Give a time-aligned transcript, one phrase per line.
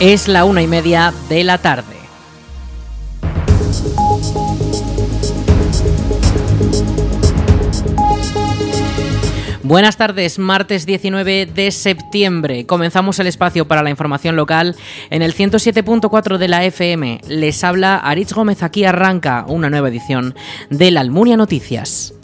[0.00, 1.94] Es la una y media de la tarde.
[9.62, 12.66] Buenas tardes, martes 19 de septiembre.
[12.66, 14.76] Comenzamos el espacio para la información local
[15.10, 17.20] en el 107.4 de la FM.
[17.28, 20.34] Les habla Aritz Gómez, aquí arranca una nueva edición
[20.70, 22.14] de la Almunia Noticias.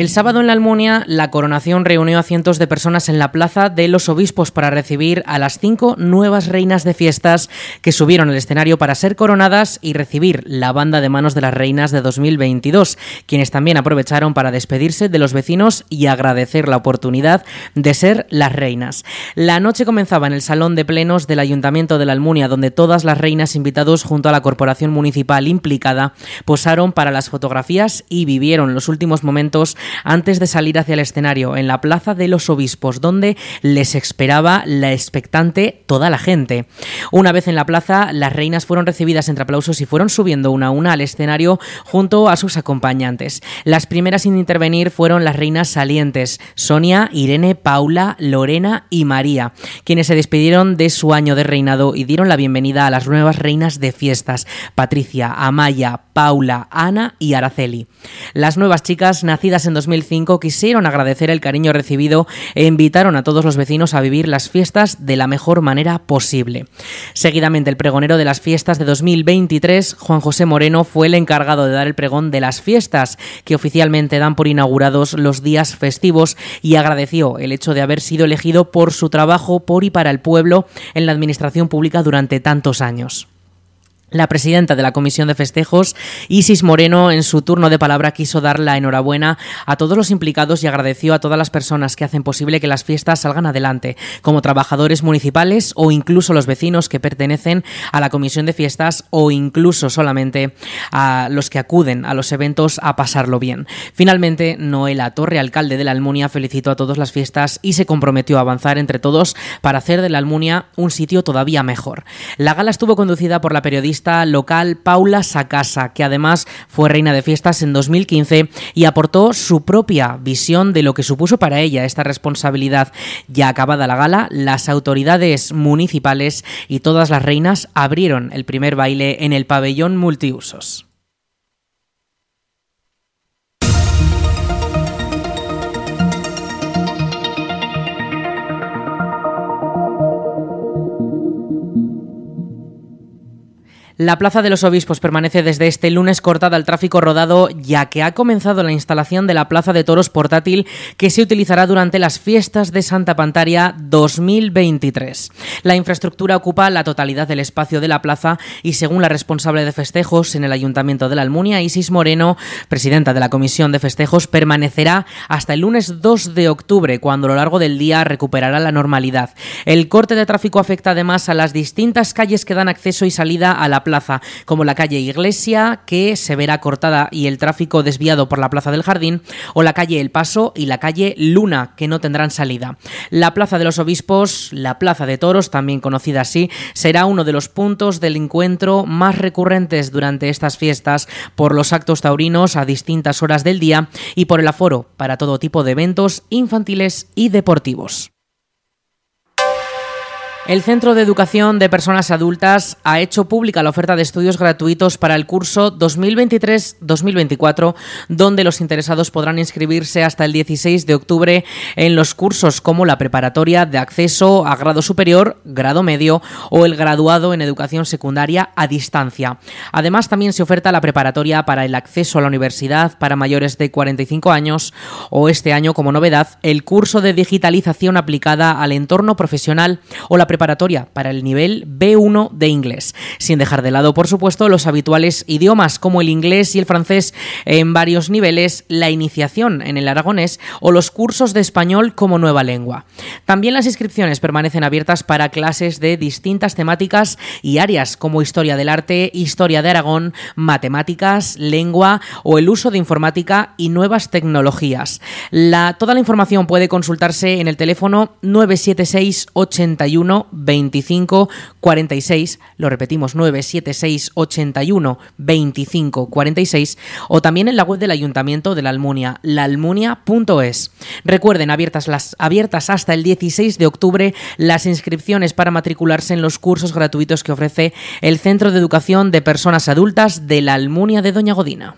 [0.00, 3.68] El sábado en la Almunia, la coronación reunió a cientos de personas en la Plaza
[3.68, 7.50] de los Obispos para recibir a las cinco nuevas reinas de fiestas
[7.82, 11.52] que subieron al escenario para ser coronadas y recibir la banda de manos de las
[11.52, 17.44] reinas de 2022, quienes también aprovecharon para despedirse de los vecinos y agradecer la oportunidad
[17.74, 19.04] de ser las reinas.
[19.34, 23.04] La noche comenzaba en el Salón de Plenos del Ayuntamiento de la Almunia, donde todas
[23.04, 26.14] las reinas invitados junto a la corporación municipal implicada
[26.46, 31.56] posaron para las fotografías y vivieron los últimos momentos antes de salir hacia el escenario
[31.56, 36.66] en la Plaza de los Obispos, donde les esperaba la expectante toda la gente.
[37.12, 40.66] Una vez en la plaza, las reinas fueron recibidas entre aplausos y fueron subiendo una
[40.66, 43.42] a una al escenario junto a sus acompañantes.
[43.64, 49.52] Las primeras en intervenir fueron las reinas salientes, Sonia, Irene, Paula, Lorena y María,
[49.84, 53.36] quienes se despidieron de su año de reinado y dieron la bienvenida a las nuevas
[53.36, 57.86] reinas de fiestas, Patricia, Amaya, Paula, Ana y Araceli.
[58.34, 63.46] Las nuevas chicas, nacidas en 2005 quisieron agradecer el cariño recibido e invitaron a todos
[63.46, 66.66] los vecinos a vivir las fiestas de la mejor manera posible.
[67.14, 71.72] Seguidamente, el pregonero de las fiestas de 2023, Juan José Moreno, fue el encargado de
[71.72, 76.76] dar el pregón de las fiestas, que oficialmente dan por inaugurados los días festivos, y
[76.76, 80.66] agradeció el hecho de haber sido elegido por su trabajo por y para el pueblo
[80.92, 83.28] en la administración pública durante tantos años.
[84.12, 85.94] La presidenta de la Comisión de Festejos,
[86.26, 90.64] Isis Moreno, en su turno de palabra quiso dar la enhorabuena a todos los implicados
[90.64, 94.42] y agradeció a todas las personas que hacen posible que las fiestas salgan adelante, como
[94.42, 97.62] trabajadores municipales o incluso los vecinos que pertenecen
[97.92, 100.54] a la Comisión de Fiestas o incluso solamente
[100.90, 103.68] a los que acuden a los eventos a pasarlo bien.
[103.94, 108.38] Finalmente, Noela Torre, alcalde de la Almunia, felicitó a todas las fiestas y se comprometió
[108.38, 112.02] a avanzar entre todos para hacer de la Almunia un sitio todavía mejor.
[112.38, 117.22] La gala estuvo conducida por la periodista local Paula Sacasa, que además fue reina de
[117.22, 122.02] fiestas en 2015 y aportó su propia visión de lo que supuso para ella esta
[122.02, 122.92] responsabilidad.
[123.28, 129.24] Ya acabada la gala, las autoridades municipales y todas las reinas abrieron el primer baile
[129.24, 130.89] en el pabellón multiusos.
[144.00, 148.02] La Plaza de los Obispos permanece desde este lunes cortada al tráfico rodado ya que
[148.02, 150.66] ha comenzado la instalación de la Plaza de Toros portátil
[150.96, 155.30] que se utilizará durante las fiestas de Santa Pantaria 2023.
[155.64, 159.72] La infraestructura ocupa la totalidad del espacio de la plaza y según la responsable de
[159.72, 162.38] festejos en el Ayuntamiento de la Almunia, Isis Moreno,
[162.70, 167.28] presidenta de la Comisión de Festejos, permanecerá hasta el lunes 2 de octubre cuando a
[167.32, 169.34] lo largo del día recuperará la normalidad.
[169.66, 173.52] El corte de tráfico afecta además a las distintas calles que dan acceso y salida
[173.52, 177.82] a la plaza plaza, como la calle Iglesia, que se verá cortada y el tráfico
[177.82, 179.20] desviado por la Plaza del Jardín,
[179.52, 182.78] o la calle El Paso y la calle Luna, que no tendrán salida.
[183.10, 187.32] La Plaza de los Obispos, la Plaza de Toros, también conocida así, será uno de
[187.32, 193.24] los puntos del encuentro más recurrentes durante estas fiestas por los actos taurinos a distintas
[193.24, 198.12] horas del día y por el aforo para todo tipo de eventos infantiles y deportivos.
[200.46, 204.96] El Centro de Educación de Personas Adultas ha hecho pública la oferta de estudios gratuitos
[204.96, 207.74] para el curso 2023-2024,
[208.08, 211.44] donde los interesados podrán inscribirse hasta el 16 de octubre
[211.76, 216.74] en los cursos como la preparatoria de acceso a grado superior, grado medio o el
[216.74, 219.38] graduado en educación secundaria a distancia.
[219.72, 223.70] Además, también se oferta la preparatoria para el acceso a la universidad para mayores de
[223.70, 224.72] 45 años
[225.10, 230.29] o este año, como novedad, el curso de digitalización aplicada al entorno profesional o la
[230.30, 235.24] preparatoria para el nivel B1 de inglés, sin dejar de lado, por supuesto, los habituales
[235.26, 237.14] idiomas como el inglés y el francés
[237.46, 242.44] en varios niveles, la iniciación en el aragonés o los cursos de español como nueva
[242.44, 242.84] lengua.
[243.24, 248.68] También las inscripciones permanecen abiertas para clases de distintas temáticas y áreas como historia del
[248.68, 255.00] arte, historia de Aragón, matemáticas, lengua o el uso de informática y nuevas tecnologías.
[255.80, 261.28] Toda la información puede consultarse en el teléfono 976 81 81 25
[261.60, 266.78] 46, lo repetimos 976 81 25 46
[267.08, 270.70] o también en la web del Ayuntamiento de la Almunia, laalmunia.es.
[271.04, 276.38] Recuerden, abiertas, las, abiertas hasta el 16 de octubre las inscripciones para matricularse en los
[276.38, 281.12] cursos gratuitos que ofrece el Centro de Educación de Personas Adultas de la Almunia de
[281.12, 281.76] Doña Godina.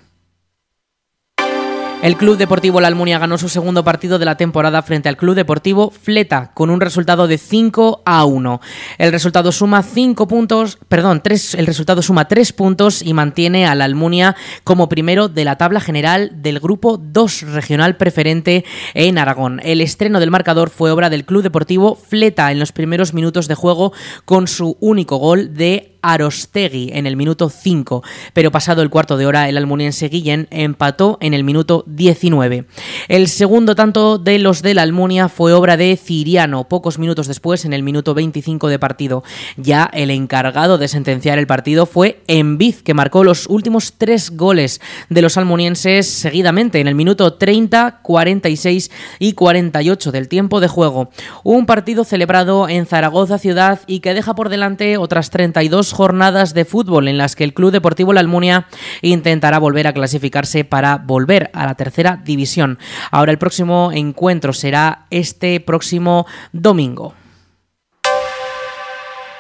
[2.03, 5.37] El Club Deportivo La Almunia ganó su segundo partido de la temporada frente al Club
[5.37, 8.61] Deportivo Fleta con un resultado de 5 a 1.
[8.99, 13.77] El resultado suma 5 puntos, perdón, 3, el resultado suma 3 puntos y mantiene a
[13.77, 14.35] la Almunia
[14.65, 18.65] como primero de la tabla general del grupo 2 regional preferente
[18.95, 19.61] en Aragón.
[19.63, 23.55] El estreno del marcador fue obra del Club Deportivo Fleta en los primeros minutos de
[23.55, 23.93] juego
[24.25, 28.03] con su único gol de Arostegui en el minuto 5,
[28.33, 32.67] pero pasado el cuarto de hora el almuniense Guillén empató en el minuto 19.
[33.09, 37.65] El segundo tanto de los de la Almunia fue obra de Ciriano, pocos minutos después
[37.65, 39.23] en el minuto 25 de partido.
[39.57, 44.81] Ya el encargado de sentenciar el partido fue Enviz, que marcó los últimos tres goles
[45.09, 51.11] de los almunienses seguidamente en el minuto 30, 46 y 48 del tiempo de juego.
[51.45, 56.65] Un partido celebrado en Zaragoza ciudad y que deja por delante otras 32 jornadas de
[56.65, 58.67] fútbol en las que el Club Deportivo La Almunia
[59.03, 62.79] intentará volver a clasificarse para volver a la tercera división.
[63.11, 67.15] Ahora el próximo encuentro será este próximo domingo.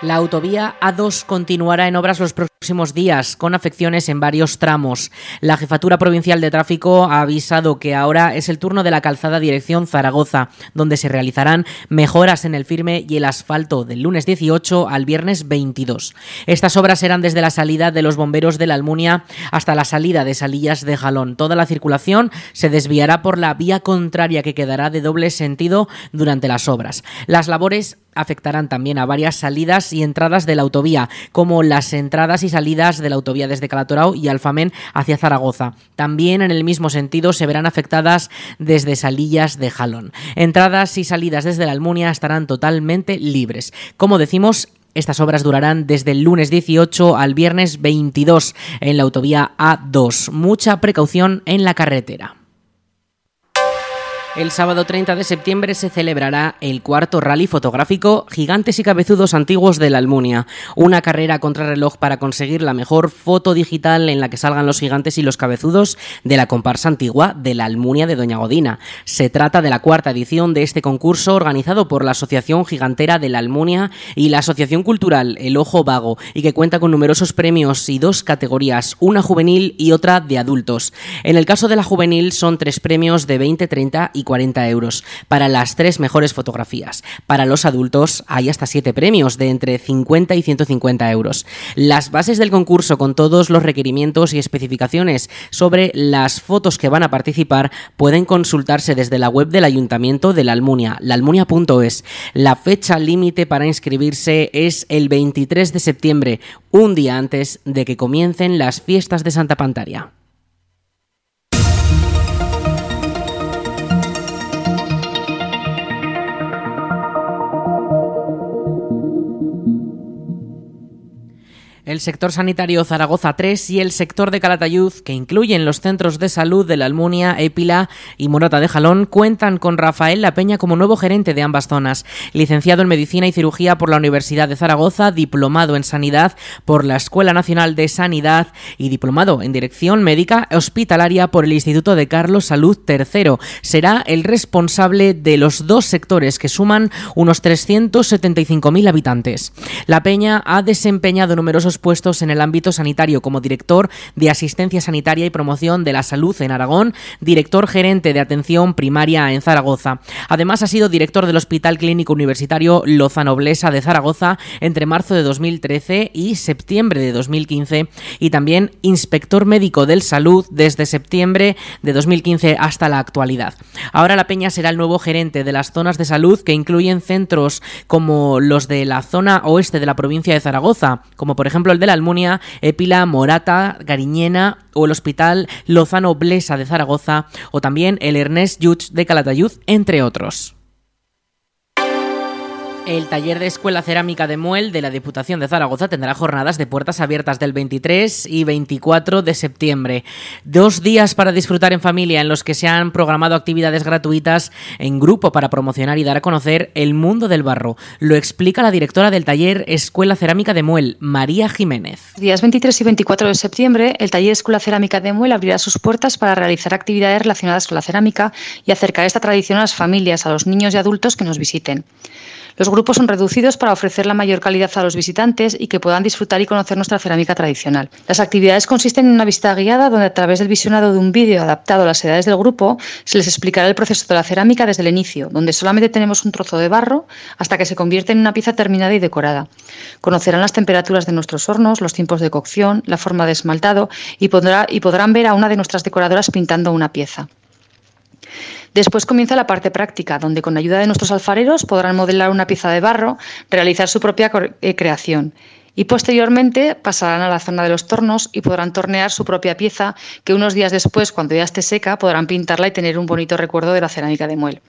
[0.02, 5.12] La autovía A2 continuará en obras los próximos días, con afecciones en varios tramos.
[5.40, 9.38] La Jefatura Provincial de Tráfico ha avisado que ahora es el turno de la calzada
[9.38, 14.88] dirección Zaragoza, donde se realizarán mejoras en el firme y el asfalto del lunes 18
[14.88, 16.16] al viernes 22.
[16.46, 19.22] Estas obras serán desde la salida de los bomberos de la Almunia
[19.52, 21.36] hasta la salida de Salillas de Jalón.
[21.36, 26.48] Toda la circulación se desviará por la vía contraria que quedará de doble sentido durante
[26.48, 27.04] las obras.
[27.28, 32.42] Las labores afectarán también a varias salidas y entradas de la autovía, como las entradas
[32.42, 35.74] y salidas de la autovía desde Calatorao y Alfamen hacia Zaragoza.
[35.96, 40.12] También en el mismo sentido se verán afectadas desde Salillas de Jalón.
[40.36, 43.72] Entradas y salidas desde la Almunia estarán totalmente libres.
[43.96, 49.52] Como decimos, estas obras durarán desde el lunes 18 al viernes 22 en la autovía
[49.56, 50.30] A2.
[50.30, 52.41] Mucha precaución en la carretera.
[54.34, 59.78] El sábado 30 de septiembre se celebrará el cuarto rally fotográfico Gigantes y Cabezudos Antiguos
[59.78, 64.30] de la Almunia, una carrera contra reloj para conseguir la mejor foto digital en la
[64.30, 68.16] que salgan los gigantes y los cabezudos de la comparsa antigua de la Almunia de
[68.16, 68.78] Doña Godina.
[69.04, 73.28] Se trata de la cuarta edición de este concurso organizado por la Asociación Gigantera de
[73.28, 77.86] la Almunia y la Asociación Cultural El Ojo Vago y que cuenta con numerosos premios
[77.90, 80.94] y dos categorías, una juvenil y otra de adultos.
[81.22, 85.04] En el caso de la juvenil son tres premios de 20, 30 y 40 euros
[85.28, 87.02] para las tres mejores fotografías.
[87.26, 91.46] Para los adultos hay hasta siete premios de entre 50 y 150 euros.
[91.74, 97.02] Las bases del concurso con todos los requerimientos y especificaciones sobre las fotos que van
[97.02, 102.04] a participar pueden consultarse desde la web del Ayuntamiento de la Almunia, laalmunia.es.
[102.34, 106.40] La fecha límite para inscribirse es el 23 de septiembre,
[106.70, 110.12] un día antes de que comiencen las fiestas de Santa Pantaria.
[121.92, 126.30] El sector sanitario Zaragoza 3 y el sector de Calatayud, que incluyen los centros de
[126.30, 130.74] salud de la Almunia, Épila y Morata de Jalón, cuentan con Rafael La Peña como
[130.74, 132.06] nuevo gerente de ambas zonas.
[132.32, 136.34] Licenciado en Medicina y Cirugía por la Universidad de Zaragoza, diplomado en Sanidad
[136.64, 141.94] por la Escuela Nacional de Sanidad y diplomado en Dirección Médica Hospitalaria por el Instituto
[141.94, 143.36] de Carlos Salud III.
[143.60, 149.52] Será el responsable de los dos sectores que suman unos 375.000 habitantes.
[149.86, 155.26] La Peña ha desempeñado numerosos puestos en el ámbito sanitario como director de Asistencia Sanitaria
[155.26, 160.00] y Promoción de la Salud en Aragón, director gerente de Atención Primaria en Zaragoza.
[160.28, 165.22] Además ha sido director del Hospital Clínico Universitario Lozano Blesa de Zaragoza entre marzo de
[165.22, 172.56] 2013 y septiembre de 2015 y también inspector médico del salud desde septiembre de 2015
[172.58, 173.54] hasta la actualidad.
[173.92, 177.62] Ahora la Peña será el nuevo gerente de las zonas de salud que incluyen centros
[177.86, 181.72] como los de la zona oeste de la provincia de Zaragoza, como por ejemplo ejemplo
[181.72, 187.60] el de la Almunia, Épila, Morata, Gariñena o el Hospital Lozano Blesa de Zaragoza o
[187.60, 190.56] también el Ernest Lluch de Calatayud, entre otros.
[192.84, 196.66] El taller de Escuela Cerámica de Muel de la Diputación de Zaragoza tendrá jornadas de
[196.66, 200.04] puertas abiertas del 23 y 24 de septiembre.
[200.44, 204.98] Dos días para disfrutar en familia en los que se han programado actividades gratuitas en
[204.98, 207.76] grupo para promocionar y dar a conocer el mundo del barro.
[208.00, 212.00] Lo explica la directora del taller Escuela Cerámica de Muel, María Jiménez.
[212.16, 216.18] Días 23 y 24 de septiembre, el taller Escuela Cerámica de Muel abrirá sus puertas
[216.18, 218.32] para realizar actividades relacionadas con la cerámica
[218.66, 221.84] y acercar esta tradición a las familias, a los niños y adultos que nos visiten.
[222.56, 226.02] Los grupos son reducidos para ofrecer la mayor calidad a los visitantes y que puedan
[226.02, 227.90] disfrutar y conocer nuestra cerámica tradicional.
[228.08, 231.42] Las actividades consisten en una visita guiada donde a través del visionado de un vídeo
[231.42, 234.82] adaptado a las edades del grupo se les explicará el proceso de la cerámica desde
[234.82, 237.06] el inicio, donde solamente tenemos un trozo de barro
[237.38, 239.48] hasta que se convierte en una pieza terminada y decorada.
[240.00, 244.26] Conocerán las temperaturas de nuestros hornos, los tiempos de cocción, la forma de esmaltado y,
[244.26, 247.28] y podrán ver a una de nuestras decoradoras pintando una pieza.
[248.74, 252.70] Después comienza la parte práctica, donde con ayuda de nuestros alfareros podrán modelar una pieza
[252.70, 253.18] de barro,
[253.50, 254.30] realizar su propia
[254.62, 255.34] eh, creación
[255.74, 259.94] y posteriormente pasarán a la zona de los tornos y podrán tornear su propia pieza
[260.24, 263.72] que unos días después, cuando ya esté seca, podrán pintarla y tener un bonito recuerdo
[263.72, 264.60] de la cerámica de muel.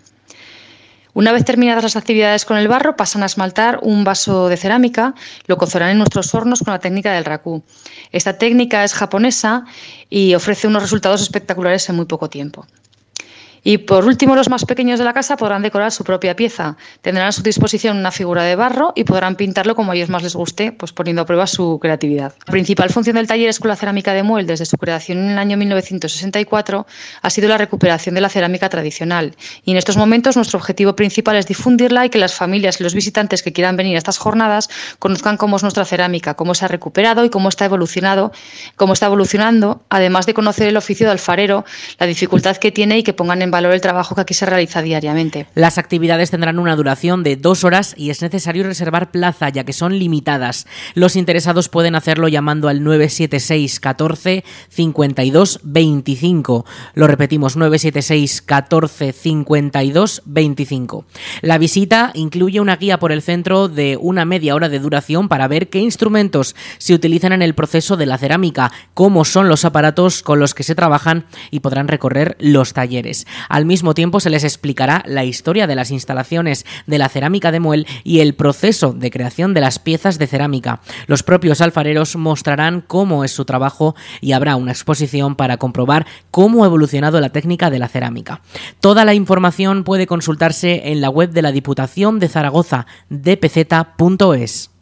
[1.15, 5.13] Una vez terminadas las actividades con el barro, pasan a esmaltar un vaso de cerámica,
[5.45, 7.63] lo cocerán en nuestros hornos con la técnica del raku.
[8.12, 9.65] Esta técnica es japonesa
[10.10, 12.65] y ofrece unos resultados espectaculares en muy poco tiempo.
[13.63, 16.75] Y por último, los más pequeños de la casa podrán decorar su propia pieza.
[17.01, 20.22] Tendrán a su disposición una figura de barro y podrán pintarlo como a ellos más
[20.22, 22.36] les guste, pues poniendo a prueba su creatividad.
[22.46, 25.55] La principal función del taller Escuela Cerámica de Muel desde su creación en el año
[25.55, 26.86] 1964
[27.22, 29.34] ha sido la recuperación de la cerámica tradicional.
[29.63, 32.93] Y en estos momentos nuestro objetivo principal es difundirla y que las familias y los
[32.93, 36.67] visitantes que quieran venir a estas jornadas conozcan cómo es nuestra cerámica, cómo se ha
[36.67, 38.34] recuperado y cómo está evolucionado,
[38.75, 41.63] cómo está evolucionando, además de conocer el oficio de alfarero,
[41.98, 44.81] la dificultad que tiene y que pongan en valor el trabajo que aquí se realiza
[44.81, 45.45] diariamente.
[45.53, 49.74] Las actividades tendrán una duración de dos horas y es necesario reservar plaza ya que
[49.74, 50.65] son limitadas.
[50.95, 56.65] Los interesados pueden hacerlo llamando al 976 14 52 25.
[56.95, 61.05] Lo repetimos, 976 14 52 25.
[61.41, 65.48] La visita incluye una guía por el centro de una media hora de duración para
[65.48, 70.24] ver qué instrumentos se utilizan en el proceso de la cerámica, cómo son los aparatos
[70.24, 73.27] con los que se trabajan y podrán recorrer los talleres.
[73.50, 77.59] Al mismo tiempo se les explicará la historia de las instalaciones de la cerámica de
[77.59, 80.81] Muel y el proceso de creación de las piezas de cerámica.
[81.07, 86.63] Los propios alfareros mostrarán cómo es su trabajo y habrá una exposición para comprobar cómo
[86.63, 88.41] ha evolucionado la técnica de la cerámica.
[88.79, 94.72] Toda la información puede consultarse en la web de la Diputación de Zaragoza, dpz.es.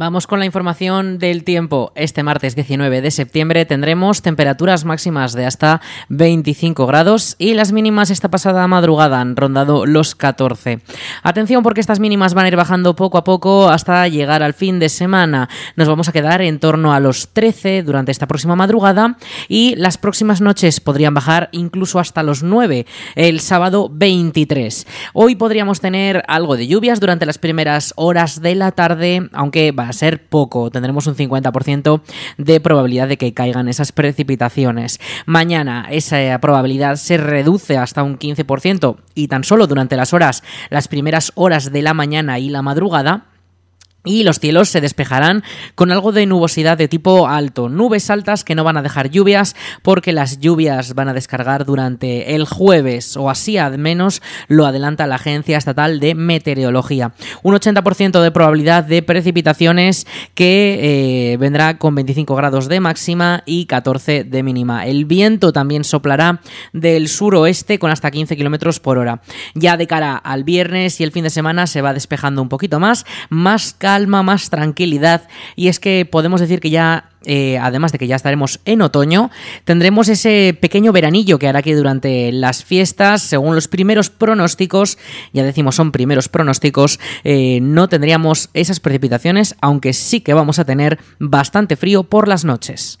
[0.00, 1.92] Vamos con la información del tiempo.
[1.94, 8.08] Este martes 19 de septiembre tendremos temperaturas máximas de hasta 25 grados y las mínimas
[8.08, 10.80] esta pasada madrugada han rondado los 14.
[11.22, 14.78] Atención porque estas mínimas van a ir bajando poco a poco hasta llegar al fin
[14.78, 15.50] de semana.
[15.76, 19.98] Nos vamos a quedar en torno a los 13 durante esta próxima madrugada y las
[19.98, 24.86] próximas noches podrían bajar incluso hasta los 9 el sábado 23.
[25.12, 29.89] Hoy podríamos tener algo de lluvias durante las primeras horas de la tarde, aunque va
[29.92, 30.70] ser poco.
[30.70, 32.02] Tendremos un 50%
[32.38, 35.00] de probabilidad de que caigan esas precipitaciones.
[35.26, 40.88] Mañana esa probabilidad se reduce hasta un 15% y tan solo durante las horas, las
[40.88, 43.29] primeras horas de la mañana y la madrugada,
[44.04, 45.42] y los cielos se despejarán
[45.74, 49.54] con algo de nubosidad de tipo alto, nubes altas que no van a dejar lluvias
[49.82, 55.06] porque las lluvias van a descargar durante el jueves o así al menos lo adelanta
[55.06, 57.12] la Agencia Estatal de Meteorología.
[57.42, 63.66] Un 80% de probabilidad de precipitaciones que eh, vendrá con 25 grados de máxima y
[63.66, 64.86] 14 de mínima.
[64.86, 66.40] El viento también soplará
[66.72, 69.20] del suroeste con hasta 15 kilómetros por hora.
[69.54, 72.80] Ya de cara al viernes y el fin de semana se va despejando un poquito
[72.80, 75.26] más, más calma, más tranquilidad.
[75.56, 79.30] Y es que podemos decir que ya, eh, además de que ya estaremos en otoño,
[79.64, 84.96] tendremos ese pequeño veranillo que hará que durante las fiestas, según los primeros pronósticos,
[85.32, 90.64] ya decimos son primeros pronósticos, eh, no tendríamos esas precipitaciones, aunque sí que vamos a
[90.64, 93.00] tener bastante frío por las noches.